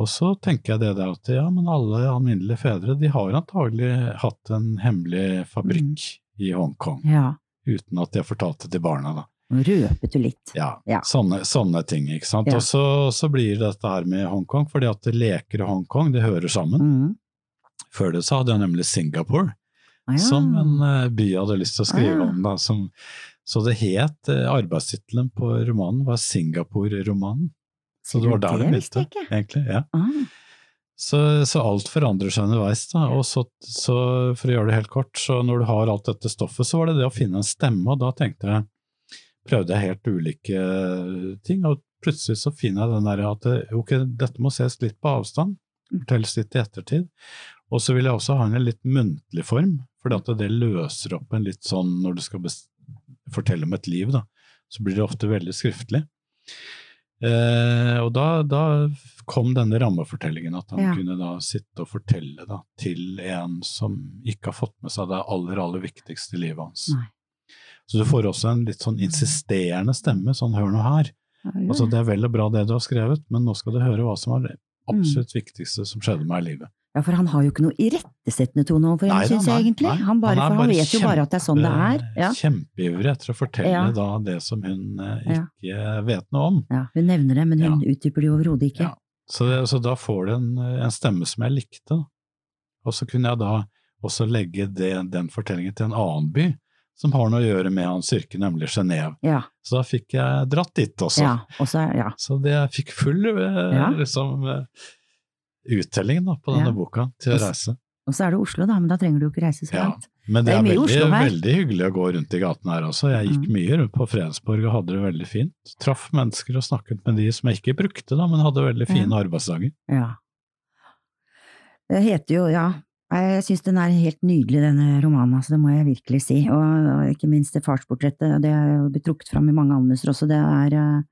Og 0.00 0.08
så 0.10 0.32
tenker 0.42 0.72
jeg 0.74 0.80
det 0.82 0.94
der 0.98 1.12
at 1.12 1.28
ja, 1.30 1.44
men 1.54 1.68
alle 1.70 2.00
alminnelige 2.10 2.56
fedre 2.64 2.96
de 2.98 3.10
har 3.14 3.36
antagelig 3.38 3.92
hatt 4.24 4.50
en 4.56 4.72
hemmelig 4.82 5.44
fabrikk 5.52 6.08
i 6.42 6.50
Hongkong, 6.56 7.04
ja. 7.06 7.36
uten 7.68 8.00
at 8.02 8.10
de 8.10 8.18
har 8.18 8.26
fortalt 8.26 8.64
det 8.64 8.72
til 8.74 8.82
barna, 8.82 9.12
da. 9.20 9.28
Røpet 9.52 10.12
du 10.12 10.18
litt. 10.18 10.52
Ja, 10.56 10.80
Ja. 10.88 11.00
Sånne, 11.04 11.42
sånne 11.44 11.82
ting, 11.86 12.06
ikke 12.08 12.26
sant. 12.26 12.48
Ja. 12.48 12.56
Og 12.56 12.62
så, 12.64 12.84
så 13.12 13.28
blir 13.30 13.58
det 13.58 13.66
dette 13.74 13.86
her 13.90 14.04
med 14.08 14.24
Hongkong, 14.26 14.68
fordi 14.72 14.88
at 14.90 15.04
leker 15.14 15.62
og 15.62 15.68
Hongkong, 15.68 16.12
det 16.14 16.22
hører 16.24 16.48
sammen. 16.48 16.80
Mm. 16.80 17.12
Før 17.94 18.12
det 18.16 18.24
så 18.26 18.40
hadde 18.40 18.52
jeg 18.56 18.64
nemlig 18.64 18.84
Singapore, 18.88 19.54
Ah, 20.06 20.18
ja. 20.18 20.20
som 20.20 20.50
en 20.60 20.72
eh, 20.84 21.08
by 21.16 21.24
jeg 21.30 21.38
hadde 21.40 21.54
lyst 21.62 21.76
til 21.78 21.84
å 21.86 21.88
skrive 21.88 22.16
Ah, 22.20 22.26
om. 22.28 22.42
Da, 22.44 22.56
som, 22.60 22.80
så 23.48 23.62
det 23.64 23.76
het, 23.80 24.28
eh, 24.28 24.42
arbeidstittelen 24.52 25.30
på 25.32 25.52
romanen 25.68 26.02
var 26.04 26.18
Singapore-romanen. 26.20 27.50
Så 28.04 28.20
det 28.20 28.28
var 28.28 28.38
der 28.42 28.58
det 28.60 28.66
begynte, 28.74 29.06
egentlig. 29.30 29.62
ja. 29.68 29.84
Ah, 29.96 30.24
Så, 30.96 31.18
så 31.48 31.62
alt 31.64 31.88
forandrer 31.88 32.30
seg 32.30 32.44
underveis. 32.50 32.84
Da. 32.92 33.06
Og 33.16 33.24
så, 33.26 33.46
så, 33.64 33.96
for 34.36 34.50
å 34.50 34.54
gjøre 34.58 34.68
det 34.70 34.76
helt 34.82 34.92
kort, 34.92 35.16
så 35.18 35.40
når 35.42 35.62
du 35.64 35.64
har 35.70 35.88
alt 35.90 36.04
dette 36.06 36.28
stoffet, 36.30 36.66
så 36.68 36.78
var 36.82 36.86
det 36.92 36.98
det 37.00 37.08
å 37.08 37.14
finne 37.14 37.40
en 37.40 37.46
stemme, 37.46 37.88
og 37.90 37.98
da 38.04 38.12
tenkte 38.14 38.46
jeg 38.50 38.66
prøvde 39.48 39.74
jeg 39.76 39.88
helt 39.90 40.08
ulike 40.08 40.60
ting, 41.44 41.64
og 41.68 41.82
plutselig 42.04 42.38
så 42.40 42.52
finner 42.56 42.84
jeg 42.86 42.94
den 42.96 43.08
der 43.10 43.24
at 43.30 43.48
ok, 43.76 43.92
dette 44.20 44.40
må 44.44 44.52
ses 44.52 44.78
litt 44.82 44.96
på 45.00 45.12
avstand, 45.20 45.56
fortelles 45.92 46.36
litt 46.38 46.56
i 46.56 46.62
ettertid. 46.62 47.08
Og 47.72 47.80
så 47.82 47.94
vil 47.96 48.06
jeg 48.08 48.14
også 48.18 48.36
ha 48.38 48.46
en 48.46 48.60
litt 48.64 48.80
muntlig 48.84 49.44
form, 49.44 49.78
for 50.02 50.12
det 50.36 50.50
løser 50.52 51.16
opp 51.16 51.32
en 51.34 51.46
litt 51.46 51.64
sånn 51.64 52.02
når 52.04 52.18
du 52.18 52.22
skal 52.24 52.44
fortelle 53.32 53.64
om 53.66 53.72
et 53.76 53.88
liv, 53.88 54.12
da, 54.12 54.24
så 54.68 54.84
blir 54.84 54.98
det 54.98 55.04
ofte 55.06 55.30
veldig 55.30 55.54
skriftlig. 55.56 56.04
Eh, 57.24 57.98
og 58.02 58.10
da, 58.12 58.42
da 58.44 58.62
kom 59.30 59.54
denne 59.56 59.78
rammefortellingen, 59.80 60.56
at 60.58 60.74
han 60.74 60.82
Ja. 60.82 60.94
kunne 60.94 61.16
da 61.16 61.38
sitte 61.40 61.84
og 61.86 61.88
fortelle 61.88 62.44
da, 62.46 62.60
til 62.76 63.18
en 63.20 63.62
som 63.64 63.96
ikke 64.26 64.50
har 64.52 64.58
fått 64.58 64.74
med 64.84 64.92
seg 64.92 65.08
det 65.08 65.22
aller, 65.24 65.60
aller 65.62 65.80
viktigste 65.80 66.36
i 66.36 66.42
livet 66.44 66.60
hans. 66.66 66.88
Nei. 66.92 67.06
Så 67.90 67.98
du 68.00 68.04
får 68.08 68.24
også 68.30 68.50
en 68.52 68.64
litt 68.64 68.80
sånn 68.80 68.98
insisterende 68.98 69.92
stemme, 69.94 70.32
sånn 70.34 70.54
hør 70.56 70.70
nå 70.72 70.82
her. 70.82 71.10
ja, 71.44 71.50
ja. 71.54 71.66
Altså 71.68 71.84
det 71.90 71.98
er 72.00 72.04
vel 72.08 72.24
og 72.24 72.32
bra 72.32 72.48
det 72.50 72.66
du 72.66 72.72
har 72.72 72.80
skrevet, 72.80 73.20
men 73.30 73.44
nå 73.44 73.54
skal 73.56 73.74
du 73.74 73.80
høre 73.84 74.02
hva 74.06 74.16
som 74.18 74.36
er 74.38 74.48
det 74.48 74.56
Mm. 74.84 74.98
absolutt 75.00 75.32
viktigste 75.32 75.86
som 75.88 76.00
skjedde 76.00 76.26
meg 76.28 76.42
i 76.42 76.46
livet. 76.50 76.68
ja, 76.94 77.00
for 77.02 77.12
han 77.16 77.26
har 77.26 77.42
jo 77.42 77.50
ikke 77.50 77.62
noe 77.64 77.72
irettesettende 77.80 78.66
tone 78.68 78.84
overfor 78.86 79.08
henne, 79.08 79.28
syns 79.28 79.46
jeg 79.48 79.64
egentlig. 79.64 79.88
nei. 79.88 79.96
Han, 80.04 80.20
bare, 80.20 80.36
Han 80.36 80.56
han 80.58 80.68
vet 80.68 80.92
jo 80.92 81.00
bare 81.00 81.22
at 81.22 81.30
det 81.30 81.38
er 81.40 81.44
sånn 81.44 81.62
det 81.62 81.72
er. 81.72 82.04
Ja. 82.16 82.28
Kjempeivrig 82.32 83.06
etter 83.10 83.32
å 83.32 83.34
fortelle 83.34 83.70
Ja. 83.72 83.90
da 83.90 84.18
det 84.18 84.42
som 84.42 84.62
hun 84.62 85.00
eh, 85.00 85.22
Ja. 85.34 85.46
ikke 85.62 86.04
vet 86.06 86.26
noe 86.32 86.42
om. 86.46 86.66
Ja, 86.70 86.86
hun 86.94 87.06
nevner 87.06 87.34
det, 87.34 87.46
men 87.48 87.58
hun 87.60 87.80
utdyper 87.80 88.20
det 88.20 88.24
jo 88.28 88.36
overhodet 88.36 88.72
ikke. 88.72 88.80
Ja. 88.90 88.94
Så, 89.26 89.48
det, 89.48 89.68
så 89.68 89.80
da 89.82 89.94
får 89.96 90.26
du 90.26 90.32
en, 90.34 90.58
en 90.58 90.90
stemme 90.90 91.26
som 91.26 91.42
jeg 91.44 91.52
likte. 91.64 92.04
Og 92.84 92.92
så 92.92 93.06
kunne 93.08 93.30
jeg 93.30 93.38
da 93.38 93.64
også 94.04 94.28
legge 94.30 94.66
det, 94.72 95.10
den 95.10 95.28
fortellingen 95.28 95.74
til 95.74 95.86
en 95.86 95.92
annen 95.96 96.30
by 96.30 96.54
som 96.94 97.12
har 97.12 97.30
noe 97.30 97.40
å 97.42 97.46
gjøre 97.48 97.70
med 97.74 97.86
hans 97.90 98.12
yrke, 98.14 98.38
nemlig 98.38 98.68
Genéve. 98.70 99.16
Ja, 99.26 99.42
Så 99.66 99.76
da 99.80 99.82
fikk 99.82 100.14
jeg 100.14 100.48
dratt 100.52 100.74
dit 100.78 100.96
også. 101.02 101.22
ja, 101.24 101.36
også 101.58 101.88
ja. 101.96 102.12
Så 102.16 102.38
det 102.42 102.52
jeg 102.54 102.70
fikk 102.80 102.92
full 102.94 103.26
eh, 103.32 103.90
liksom, 103.98 104.44
eh, 104.46 104.90
uttelling 105.80 106.24
da, 106.24 106.36
på 106.44 106.54
denne 106.54 106.72
boka 106.76 107.08
til 107.20 107.34
å 107.34 107.40
reise. 107.42 107.76
Og 108.06 108.12
så 108.12 108.26
er 108.26 108.34
det 108.34 108.38
Oslo, 108.44 108.66
da, 108.68 108.74
men 108.78 108.86
da 108.90 108.98
trenger 109.00 109.22
du 109.22 109.30
ikke 109.30 109.46
reise 109.46 109.64
så 109.64 109.78
langt. 109.80 110.10
Men 110.28 110.44
det, 110.44 110.52
Det 110.52 110.54
er 110.54 110.58
er, 110.58 110.76
veldig, 110.76 111.10
veldig 111.12 111.54
hyggelig 111.56 111.84
å 111.86 111.92
gå 111.96 112.04
rundt 112.14 112.34
i 112.36 112.40
gatene 112.42 112.72
her 112.74 112.82
også. 112.90 113.08
Jeg 113.12 113.28
gikk 113.30 113.46
Mm. 113.48 113.52
mye 113.56 113.78
rundt 113.80 113.92
på 113.92 114.06
Fredensborg 114.08 114.64
og 114.68 114.72
hadde 114.74 114.92
det 114.92 115.00
veldig 115.04 115.26
fint. 115.28 115.54
Traff 115.80 116.10
mennesker 116.12 116.56
og 116.56 116.62
snakket 116.68 117.00
med 117.06 117.16
de 117.16 117.30
som 117.32 117.48
jeg 117.48 117.60
ikke 117.62 117.76
brukte, 117.80 118.16
da, 118.16 118.26
men 118.28 118.40
hadde 118.44 118.60
veldig 118.64 118.86
fine 118.88 119.08
arbeidsdager. 119.12 119.72
Ja. 119.88 120.10
Det 121.88 122.02
heter 122.04 122.34
jo, 122.34 122.44
ja, 122.52 122.66
jeg 123.14 123.44
syns 123.46 123.62
den 123.66 123.78
er 123.78 123.92
helt 123.94 124.20
nydelig, 124.26 124.60
denne 124.64 124.98
romanen, 125.04 125.36
altså, 125.38 125.54
det 125.54 125.60
må 125.62 125.70
jeg 125.70 125.86
virkelig 125.86 126.20
si. 126.24 126.38
Og, 126.50 126.88
og 126.90 127.10
ikke 127.12 127.30
minst 127.30 127.54
det 127.54 127.64
farsportrettet, 127.66 128.40
det 128.42 128.50
er 128.50 128.72
jo 128.72 128.88
blitt 128.90 129.04
trukket 129.06 129.30
fram 129.30 129.50
i 129.50 129.54
mange 129.54 129.76
anmeldelser 129.76 130.10
også, 130.10 130.28
det 130.30 130.38
er, 130.40 130.76
eh, 130.80 131.02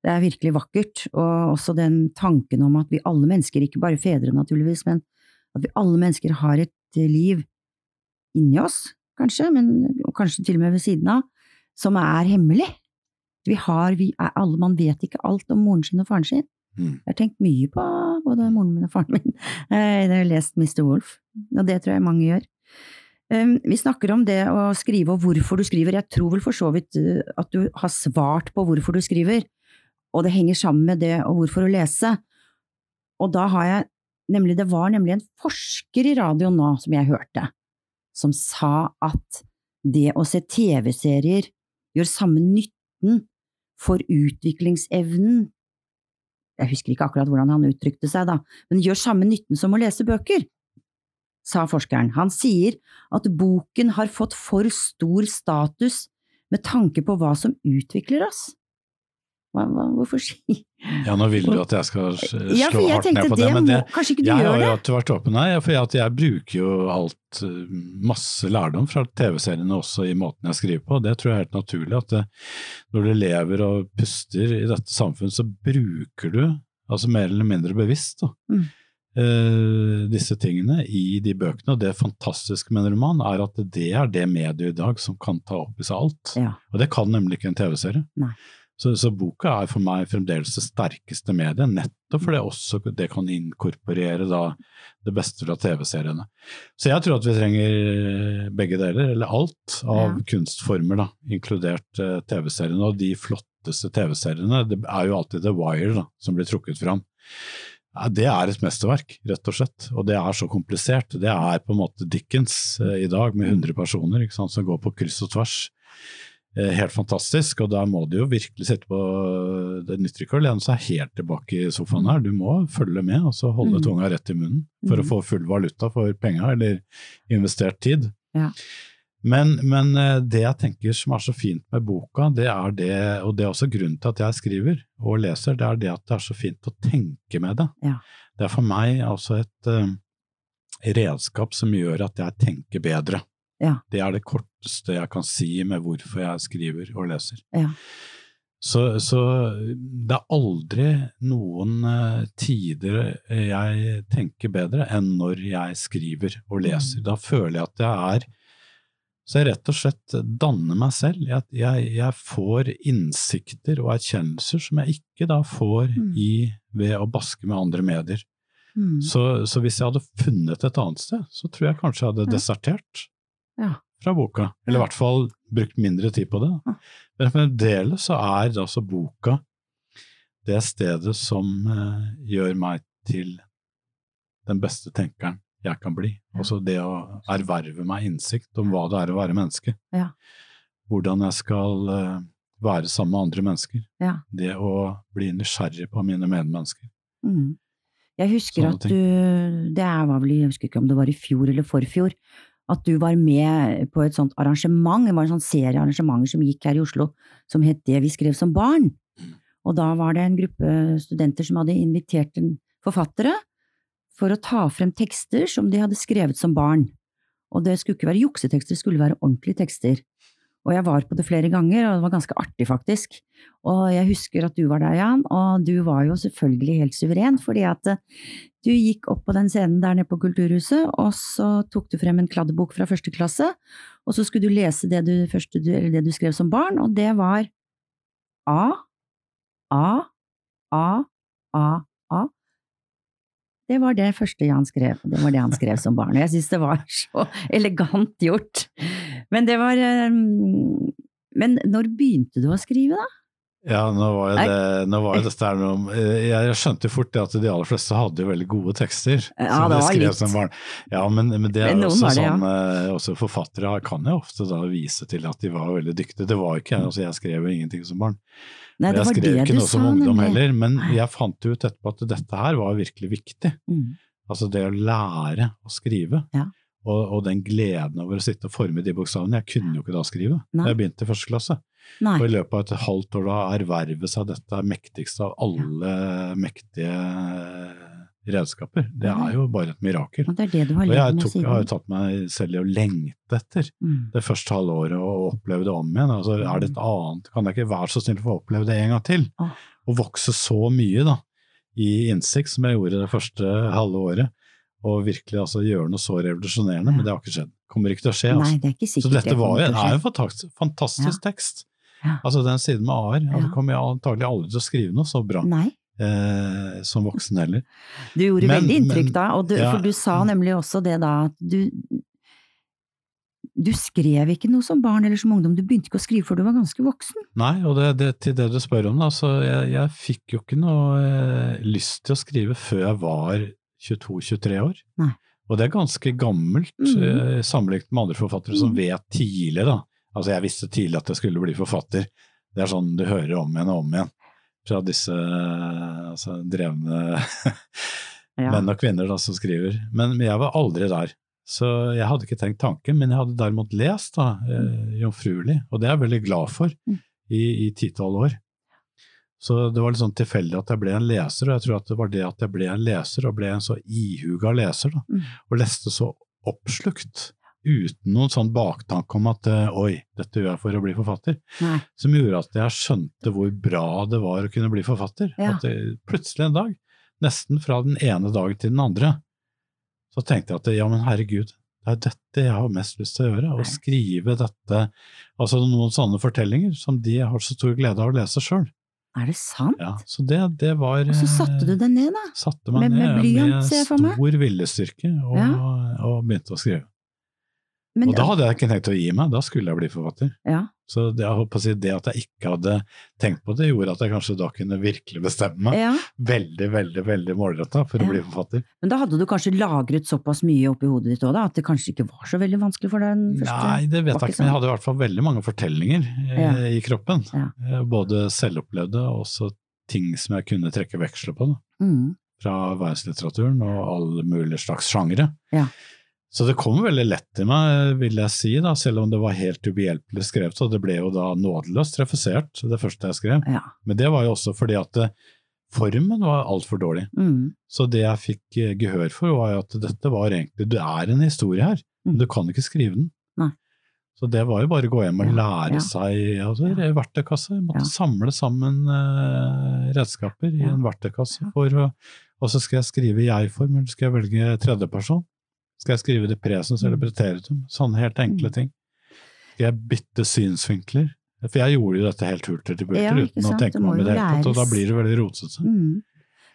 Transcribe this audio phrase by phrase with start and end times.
[0.00, 1.04] det er virkelig vakkert.
[1.12, 5.04] Og også den tanken om at vi alle mennesker, ikke bare fedre naturligvis, men
[5.54, 7.44] at vi alle mennesker har et eh, liv
[8.38, 8.82] inni oss,
[9.20, 11.26] kanskje, men og kanskje til og med ved siden av,
[11.78, 12.68] som er hemmelig.
[13.48, 16.46] Vi har, vi er alle, man vet ikke alt om moren sin og faren sin.
[16.78, 17.00] Mm.
[17.02, 17.84] Jeg har tenkt mye på
[18.30, 19.36] både moren min og faren min.
[19.74, 20.82] Eh, Jeg har lest Mr.
[20.86, 21.18] Wolf,
[21.56, 22.48] og det tror jeg mange gjør.
[23.30, 25.94] Um, Vi snakker om det å skrive og hvorfor du skriver.
[26.00, 29.46] Jeg tror vel for så vidt uh, at du har svart på hvorfor du skriver,
[30.10, 32.16] og det henger sammen med det og hvorfor å lese.
[33.22, 33.86] Og da har jeg
[34.34, 37.46] nemlig, det var nemlig en forsker i radioen nå som jeg hørte,
[38.16, 39.44] som sa at
[39.86, 41.48] det å se TV-serier
[41.96, 43.24] gjør samme nytten
[43.80, 45.48] for utviklingsevnen
[46.60, 48.38] jeg husker ikke akkurat hvordan han uttrykte seg, da,
[48.70, 50.44] men gjør samme nytten som å lese bøker,
[51.46, 52.12] sa forskeren.
[52.18, 52.76] Han sier
[53.16, 56.04] at boken har fått for stor status
[56.52, 58.50] med tanke på hva som utvikler oss.
[59.50, 60.36] Hva, hva, hvorfor si
[61.06, 63.48] Ja, nå vil du at jeg skal slå Ja, jeg hardt ned på det, det,
[63.56, 64.68] men må, det, kanskje ikke du jeg har gjør jo det?
[64.76, 67.56] alltid vært åpen her, for jeg, jeg bruker jo alt, eh,
[68.12, 71.00] masse lærdom fra TV-seriene også i måten jeg skriver på.
[71.02, 71.96] Det tror jeg er helt naturlig.
[71.98, 72.22] at det,
[72.94, 76.42] Når du lever og puster i dette samfunnet, så bruker du,
[76.90, 78.68] altså mer eller mindre bevisst, da, Mm.
[79.18, 81.74] eh, disse tingene i de bøkene.
[81.74, 85.18] Og det fantastiske med en roman er at det er det mediet i dag som
[85.20, 86.34] kan ta opp i seg alt.
[86.38, 86.54] Ja.
[86.72, 88.04] Og det kan nemlig ikke en TV-serie.
[88.80, 93.28] Så, så boka er for meg fremdeles det sterkeste mediet, nettopp fordi også det kan
[93.28, 94.54] inkorporere da
[95.04, 96.24] det beste fra TV-seriene.
[96.80, 100.24] Så jeg tror at vi trenger begge deler, eller alt av Ja.
[100.32, 102.80] kunstformer, da, inkludert uh, TV-seriene.
[102.88, 107.04] Og de flotteste TV-seriene, det er jo alltid The Wire da, som blir trukket fram.
[107.90, 111.16] Ja, det er et mesterverk, rett og slett, og det er så komplisert.
[111.20, 114.78] Det er på en måte Dickens eh, i dag, med 100 personer sant, som går
[114.84, 115.56] på kryss og tvers.
[116.58, 118.98] Eh, helt fantastisk, og da må du jo virkelig sitte på
[119.86, 123.22] Det nytter ikke å lene seg helt tilbake i sofaen her, du må følge med
[123.22, 123.82] og så holde Mm.
[123.86, 125.02] tunga rett i munnen for Mm.
[125.04, 126.80] å få full valuta for penga eller
[127.30, 128.12] investert tid.
[128.34, 128.50] Ja.
[129.22, 133.22] Men, men eh, det jeg tenker som er så fint med boka, det er det,
[133.22, 136.04] og det er også grunnen til at jeg skriver og leser, det er det at
[136.06, 137.68] det er så fint å tenke med det.
[137.84, 138.00] Ja.
[138.38, 139.86] Det er for meg altså et eh,
[140.96, 143.22] redskap som gjør at jeg tenker bedre.
[143.60, 143.74] Ja.
[143.92, 147.42] Det er det korteste jeg kan si med hvorfor jeg skriver og leser.
[147.56, 147.68] Ja.
[148.60, 149.20] Så, så
[149.80, 150.88] det er aldri
[151.24, 152.98] noen eh, tider
[153.32, 157.00] jeg tenker bedre enn når jeg skriver og leser.
[157.06, 158.26] Da føler jeg at jeg er
[159.30, 161.20] Så jeg rett og slett danner meg selv.
[161.22, 166.10] Jeg, jeg, jeg får innsikter og erkjennelser som jeg ikke da får Mm.
[166.18, 166.32] i,
[166.74, 168.24] ved å baske med andre medier.
[168.76, 169.00] Mm.
[169.02, 172.28] Så, så hvis jeg hadde funnet et annet sted, så tror jeg kanskje jeg hadde
[172.34, 173.06] desertert
[173.60, 173.74] Ja.
[174.02, 174.48] fra boka.
[174.66, 176.50] Eller i hvert fall brukt mindre tid på det.
[176.66, 176.74] Ja.
[177.20, 179.38] Men fremdeles så er altså boka
[180.48, 183.36] det stedet som eh, gjør meg til
[184.48, 186.14] den beste tenkeren jeg kan bli.
[186.34, 189.74] Altså det å erverve meg innsikt om hva det er å være menneske.
[189.92, 190.06] Ja.
[190.88, 192.14] Hvordan jeg skal eh,
[192.64, 193.82] være sammen med andre mennesker.
[194.00, 194.14] Ja.
[194.32, 194.72] Det å
[195.16, 196.88] bli nysgjerrig på mine medmennesker.
[197.26, 197.58] Mm.
[198.20, 201.08] Jeg husker Sånne at du, det er- var vel, jeg husker ikke om det var
[201.08, 202.16] i fjor eller forfjor,
[202.70, 206.42] at du var med på et sånt arrangement, det var en sånn serie arrangementer som
[206.46, 207.10] gikk her i Oslo,
[207.50, 208.92] som het Det vi skrev som barn.
[209.18, 209.32] Mm.
[209.66, 212.54] Og da var det en gruppe studenter som hadde invitert en
[212.84, 213.34] forfattere
[214.16, 216.86] for å ta frem tekster som de hadde skrevet som barn.
[217.50, 220.02] Og det skulle ikke være juksetekster, det skulle være ordentlige tekster.
[220.68, 223.16] Og jeg var på det flere ganger, og det var ganske artig, faktisk.
[223.68, 227.38] Og jeg husker at du var der, Jan, og du var jo selvfølgelig helt suveren,
[227.40, 228.02] fordi at eh,
[228.66, 232.20] du gikk opp på den scenen der nede på Kulturhuset, og så tok du frem
[232.20, 233.48] en kladdebok fra første klasse,
[234.04, 237.14] og så skulle du lese det du, første, det du skrev som barn, og det
[237.16, 237.48] var
[238.50, 238.60] A,
[239.72, 239.88] A,
[240.76, 240.88] A,
[241.56, 241.68] A,
[242.12, 242.26] A.
[243.70, 246.24] Det var det første Jan skrev, og det var det han skrev som barn, og
[246.24, 248.66] jeg synes det var så elegant gjort.
[249.30, 250.10] Men det var eh,
[251.40, 253.08] Men når begynte du å skrive, da?
[253.68, 257.10] Ja, nå var jo det, nå var dette her noe eh, Jeg skjønte jo fort
[257.12, 259.26] det at de aller fleste hadde veldig gode tekster.
[259.36, 260.20] Ja, som det de var skrev litt.
[260.22, 260.54] som barn.
[260.94, 262.30] Ja, men, men det er Men også det, ja.
[262.32, 266.28] sånn eh, Også forfattere kan jo ofte da vise til at de var veldig dyktige.
[266.30, 268.16] Det var jo ikke altså jeg skrev jo ingenting som barn.
[268.80, 271.52] Nei, det jeg skrev det ikke noe sa, som ungdom heller, men jeg fant ut
[271.68, 273.52] etterpå at dette her var virkelig viktig.
[273.68, 273.90] Mm.
[274.30, 276.22] Altså det å lære å skrive.
[276.32, 276.46] Ja.
[276.88, 279.42] Og, og den gleden over å sitte og forme de bokstavene.
[279.42, 280.38] Jeg kunne jo ikke da skrive.
[280.56, 280.70] Nei.
[280.70, 281.58] Jeg begynte i første klasse.
[282.00, 282.14] Nei.
[282.20, 285.92] Og i løpet av et halvt år da erverve seg dette mektigste av alle
[286.40, 286.94] mektige
[288.30, 288.84] redskaper.
[289.00, 290.26] Det er jo bare et mirakel.
[290.28, 292.26] Og det er det du har levd jeg, med tok, jeg har jo tatt meg
[292.32, 294.10] selv i å lengte etter Mm.
[294.12, 296.12] det første halve året og oppleve det om igjen.
[296.16, 298.76] Altså, er det et annet, kan jeg ikke være så snill å få oppleve det
[298.76, 299.26] en gang til?
[299.40, 299.48] Å
[299.88, 301.16] Og vokse så mye da,
[301.80, 304.30] i innsikt som jeg gjorde det første halve året.
[304.82, 306.96] Og virkelig altså, gjøre noe så revolusjonerende, Ja.
[306.96, 307.50] men det har ikke skjedd.
[307.68, 308.30] Kommer ikke til å skje.
[308.32, 308.46] Altså.
[308.50, 311.64] Nei, det er ikke sikkert Så dette det var kommer er en fantastisk, fantastisk tekst.
[312.02, 312.14] Ja.
[312.24, 313.28] Altså Den siden med.
[313.28, 313.52] Altså, Ja.
[313.54, 315.66] kommer jeg antagelig aldri til å skrive noe så bra Nei,
[316.00, 317.62] eh, som voksen heller.
[318.16, 319.70] du gjorde Men- veldig inntrykk men- da, og du, ja.
[319.70, 321.70] for du sa nemlig også det da at du
[323.60, 326.36] du skrev ikke noe som barn eller som ungdom, du begynte ikke å skrive før
[326.40, 327.26] du var ganske voksen.
[327.36, 330.40] Nei, og det, det, til det du spør om, da, så jeg, jeg fikk jo
[330.40, 333.44] ikke noe eh, lyst til å skrive før jeg var
[333.88, 334.80] 22-23 år.
[335.00, 335.10] Nei.
[335.50, 337.02] Og det er ganske gammelt, mm.
[337.02, 338.76] eh, sammenlignet med andre forfattere som Mhm.
[338.76, 339.80] vet tidlig, da.
[340.14, 342.06] Altså jeg visste tidlig at jeg skulle bli forfatter.
[342.54, 344.10] Det er sånn du hører om igjen og om igjen
[344.68, 347.18] fra disse altså, drevne
[348.40, 348.50] Ja.
[348.54, 349.74] menn og kvinner da, som skriver.
[349.92, 351.10] Men, men jeg var aldri der.
[351.50, 351.66] Så
[351.98, 355.88] jeg hadde ikke tenkt tanken, men jeg hadde derimot lest da, eh, jomfruelig, og det
[355.90, 357.00] er jeg veldig glad for Mm.
[357.30, 358.32] i, ti-tolv år.
[359.40, 361.86] Så det var litt sånn tilfeldig at jeg ble en leser, og jeg tror at
[361.88, 365.00] det var det at jeg ble en leser, og ble en så ihuga leser, da,
[365.08, 365.22] Mm.
[365.50, 366.10] og leste så
[366.50, 367.30] oppslukt,
[367.64, 371.38] uten noen sånn baktanke om at eh, oi, dette gjør jeg for å bli forfatter,
[371.60, 371.78] Nei.
[372.00, 375.32] som gjorde at jeg skjønte hvor bra det var å kunne bli forfatter.
[375.36, 375.54] Ja.
[375.56, 375.74] At det,
[376.08, 376.70] plutselig en dag,
[377.20, 379.14] nesten fra den ene dagen til den andre,
[380.16, 381.52] så tenkte jeg at ja, men herregud,
[381.84, 384.80] det er dette jeg har mest lyst til å gjøre, å skrive dette,
[385.40, 388.66] altså noen sånne fortellinger som de har så stor glede av å lese sjøl.
[389.18, 389.76] Er det sant?
[389.82, 392.22] Ja, så det, det var Og så satte du eh, den ned, da.
[392.38, 394.14] Satte meg med- med blyant, med ser jeg for meg.
[394.14, 395.48] stor viljestyrke og, Ja.
[396.06, 396.84] og begynte å skrive.
[397.98, 400.36] Men, og da hadde jeg ikke tenkt å gi meg, da skulle jeg bli forfatter.
[400.48, 400.66] ja.
[400.90, 401.22] Så det,
[401.62, 402.72] si, det at jeg ikke hadde
[403.22, 405.92] tenkt på det, gjorde at jeg kanskje da kunne virkelig bestemme meg ja.
[406.26, 408.08] veldig, veldig veldig målretta for Ja.
[408.08, 408.64] å bli forfatter.
[408.82, 411.92] Men da hadde du kanskje lagret såpass mye oppi hodet ditt òg, at det kanskje
[411.92, 413.68] ikke var så veldig vanskelig for deg den første?
[413.70, 414.50] Nei, det vet jeg ikke men jeg sånn.
[414.56, 417.22] hadde i hvert fall veldig mange fortellinger eh, i kroppen.
[417.38, 419.52] Eh, både selvopplevde og også
[419.94, 421.52] ting som jeg kunne trekke veksler på.
[421.52, 421.86] Da.
[421.86, 422.16] Mm.
[422.42, 425.30] Fra verdenslitteraturen og alle mulige slags sjangere.
[425.54, 425.68] Ja.
[426.30, 429.32] Så det kom veldig lett til meg, vil jeg si, da, selv om det var
[429.34, 430.60] helt ubehjelpelig skrevet.
[430.62, 433.42] Og det ble jo da nådeløst refusert, det første jeg skrev.
[433.50, 433.64] Ja.
[433.84, 435.08] Men det var jo også fordi at det,
[435.74, 437.08] formen var altfor dårlig.
[437.18, 437.52] Mm.
[437.70, 441.10] Så det jeg fikk eh, gehør for, var jo at dette var egentlig Det er
[441.16, 442.14] en historie her, Mm.
[442.14, 443.10] men du kan ikke skrive den.
[443.36, 443.50] Nei.
[444.16, 445.80] Så det var jo bare å gå hjem og Ja, lære ja.
[445.84, 446.92] seg altså, Ja.
[446.96, 447.50] verktøykasse.
[447.58, 447.90] Jeg måtte Ja.
[447.90, 451.50] samle sammen eh, redskaper i en verktøykasse.
[451.52, 451.68] For,
[452.40, 455.24] og så skal jeg skrive i jeg-form, eller skal jeg velge tredjeperson?
[455.80, 457.04] Skal jeg skrive det presens eller Mm.
[457.06, 457.62] preteritum?
[457.72, 458.52] Sånne helt enkle Mm.
[458.52, 458.70] ting.
[459.54, 461.10] Skal jeg bytte synsvinkler?
[461.48, 464.00] For jeg gjorde jo dette helt hulter til bulter Ja, uten å tenke meg om
[464.00, 465.60] i det hele tatt, og da blir det veldig rotete.
[465.64, 466.02] Mm.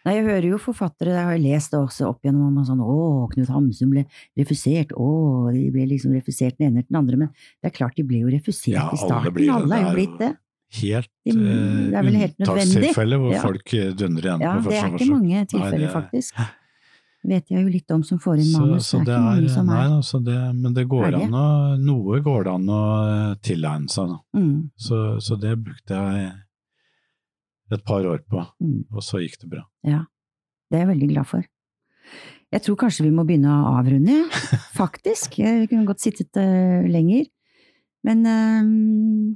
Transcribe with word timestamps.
Nei, 0.06 0.14
jeg 0.14 0.26
hører 0.28 0.46
jo 0.52 0.58
forfattere, 0.62 1.10
jeg 1.18 1.26
har 1.26 1.38
lest 1.42 1.72
det 1.72 1.80
også 1.80 2.06
opp 2.12 2.22
gjennom 2.22 2.56
om 2.56 2.64
sånn 2.64 2.78
å, 2.86 3.28
Knut 3.34 3.48
Hamsun 3.50 3.90
ble 3.90 4.06
refusert, 4.38 4.92
å, 4.94 5.52
de 5.52 5.72
ble 5.74 5.88
liksom 5.90 6.14
refusert 6.14 6.56
den 6.60 6.68
ene 6.70 6.84
etter 6.84 6.90
den 6.94 6.98
andre, 7.02 7.18
men 7.18 7.30
det 7.64 7.74
er 7.74 7.78
klart 7.80 7.96
de 7.96 8.04
ble 8.04 8.20
jo 8.22 8.28
refusert 8.30 8.76
Ja, 8.78 8.92
i 8.94 8.96
starten, 9.02 9.50
alle 9.50 9.74
er 9.74 9.90
jo 9.90 9.96
blitt 9.98 10.20
det. 10.20 10.38
Helt 10.76 11.10
De- 11.26 11.32
det 11.34 11.94
er 11.96 12.04
vel 12.04 12.14
helt 12.14 12.36
uh, 12.40 12.46
nødvendig. 12.46 12.78
unntakstilfelle 12.78 13.18
hvor 13.18 13.34
Ja. 13.34 13.42
folk 13.42 13.74
eh, 13.74 13.92
dundrer 13.94 14.24
igjen 14.30 14.42
Ja, 14.42 14.54
på 14.62 14.70
det 14.70 14.78
er 14.84 14.90
ikke 14.94 15.10
mange 15.10 15.48
tilfeller, 15.48 15.92
faktisk. 15.92 16.34
Vet 17.26 17.50
jeg 17.50 17.64
jo 17.64 17.72
litt 17.72 17.92
om 17.96 18.04
som 18.06 18.20
får 18.22 18.42
inn 18.44 18.52
Så, 18.52 18.62
manus, 18.62 18.88
så 18.92 19.00
det 19.02 19.14
er 19.16 19.18
ikke 19.18 19.26
mange 19.26 19.54
som 19.54 19.70
er 19.74 19.88
nei, 19.90 20.02
så 20.06 20.20
det, 20.22 20.38
men 20.54 20.76
det 20.76 20.84
går 20.92 21.16
an 21.18 21.38
å, 21.40 21.48
noe 21.82 22.20
går 22.26 22.46
det 22.46 22.52
an 22.52 22.68
å 22.70 22.82
eh, 23.02 23.32
tilegne 23.46 23.90
seg. 23.90 24.14
Mm, 24.38 24.58
Så, 24.88 25.00
så 25.26 25.38
det 25.42 25.56
brukte 25.64 25.98
jeg 25.98 26.28
et 27.74 27.86
par 27.86 28.06
år 28.06 28.22
på, 28.30 28.44
mm. 28.62 28.94
og 28.94 29.06
så 29.06 29.24
gikk 29.24 29.40
det 29.42 29.52
bra. 29.56 29.66
Det 30.70 30.78
er 30.78 30.86
jeg 30.86 30.92
veldig 30.94 31.10
glad 31.16 31.30
for. 31.30 31.46
Jeg 32.54 32.62
tror 32.62 32.78
kanskje 32.86 33.08
vi 33.08 33.14
må 33.16 33.26
begynne 33.26 33.52
å 33.52 33.74
avrunde, 33.80 34.20
faktisk. 34.82 35.40
Jeg 35.42 35.70
kunne 35.72 35.88
godt 35.90 36.06
sittet 36.06 36.38
uh, 36.38 36.86
lenger. 36.86 37.26
Men 38.06 38.22
uh, 38.30 39.34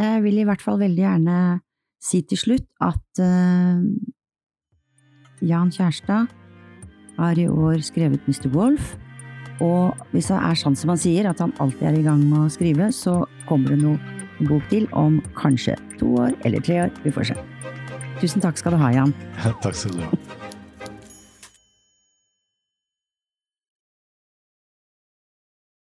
jeg 0.00 0.24
vil 0.24 0.40
i 0.40 0.46
hvert 0.48 0.64
fall 0.64 0.80
veldig 0.80 1.04
gjerne 1.04 1.38
si 2.02 2.22
til 2.30 2.40
slutt 2.40 2.68
at 2.84 3.20
uh, 3.20 3.84
Jan 5.44 5.70
Kjærstad 5.74 6.32
har 7.18 7.38
i 7.38 7.48
år 7.50 7.82
skrevet 7.84 8.24
Mr. 8.28 8.48
Wolf. 8.54 8.94
Og 9.64 9.96
hvis 10.14 10.30
det 10.30 10.38
er 10.38 10.58
sånn 10.58 10.76
som 10.78 10.92
han 10.94 11.00
sier, 11.02 11.26
at 11.26 11.42
han 11.42 11.54
alltid 11.58 11.88
er 11.90 11.98
i 11.98 12.04
gang 12.06 12.22
med 12.30 12.46
å 12.46 12.52
skrive, 12.52 12.92
så 12.94 13.20
kommer 13.48 13.74
det 13.74 13.80
noe 13.82 14.46
bok 14.46 14.62
til 14.70 14.86
om 14.94 15.18
kanskje 15.38 15.74
to 15.98 16.14
år 16.22 16.36
eller 16.46 16.62
tre 16.62 16.84
år. 16.86 16.92
Vi 17.02 17.14
får 17.14 17.32
se. 17.32 17.38
Tusen 18.22 18.42
takk 18.42 18.58
skal 18.58 18.74
du 18.74 18.82
ha, 18.82 18.92
Jan. 18.94 19.14
Takk 19.64 19.74
skal 19.78 19.98
du 19.98 20.04
ha. 20.06 20.47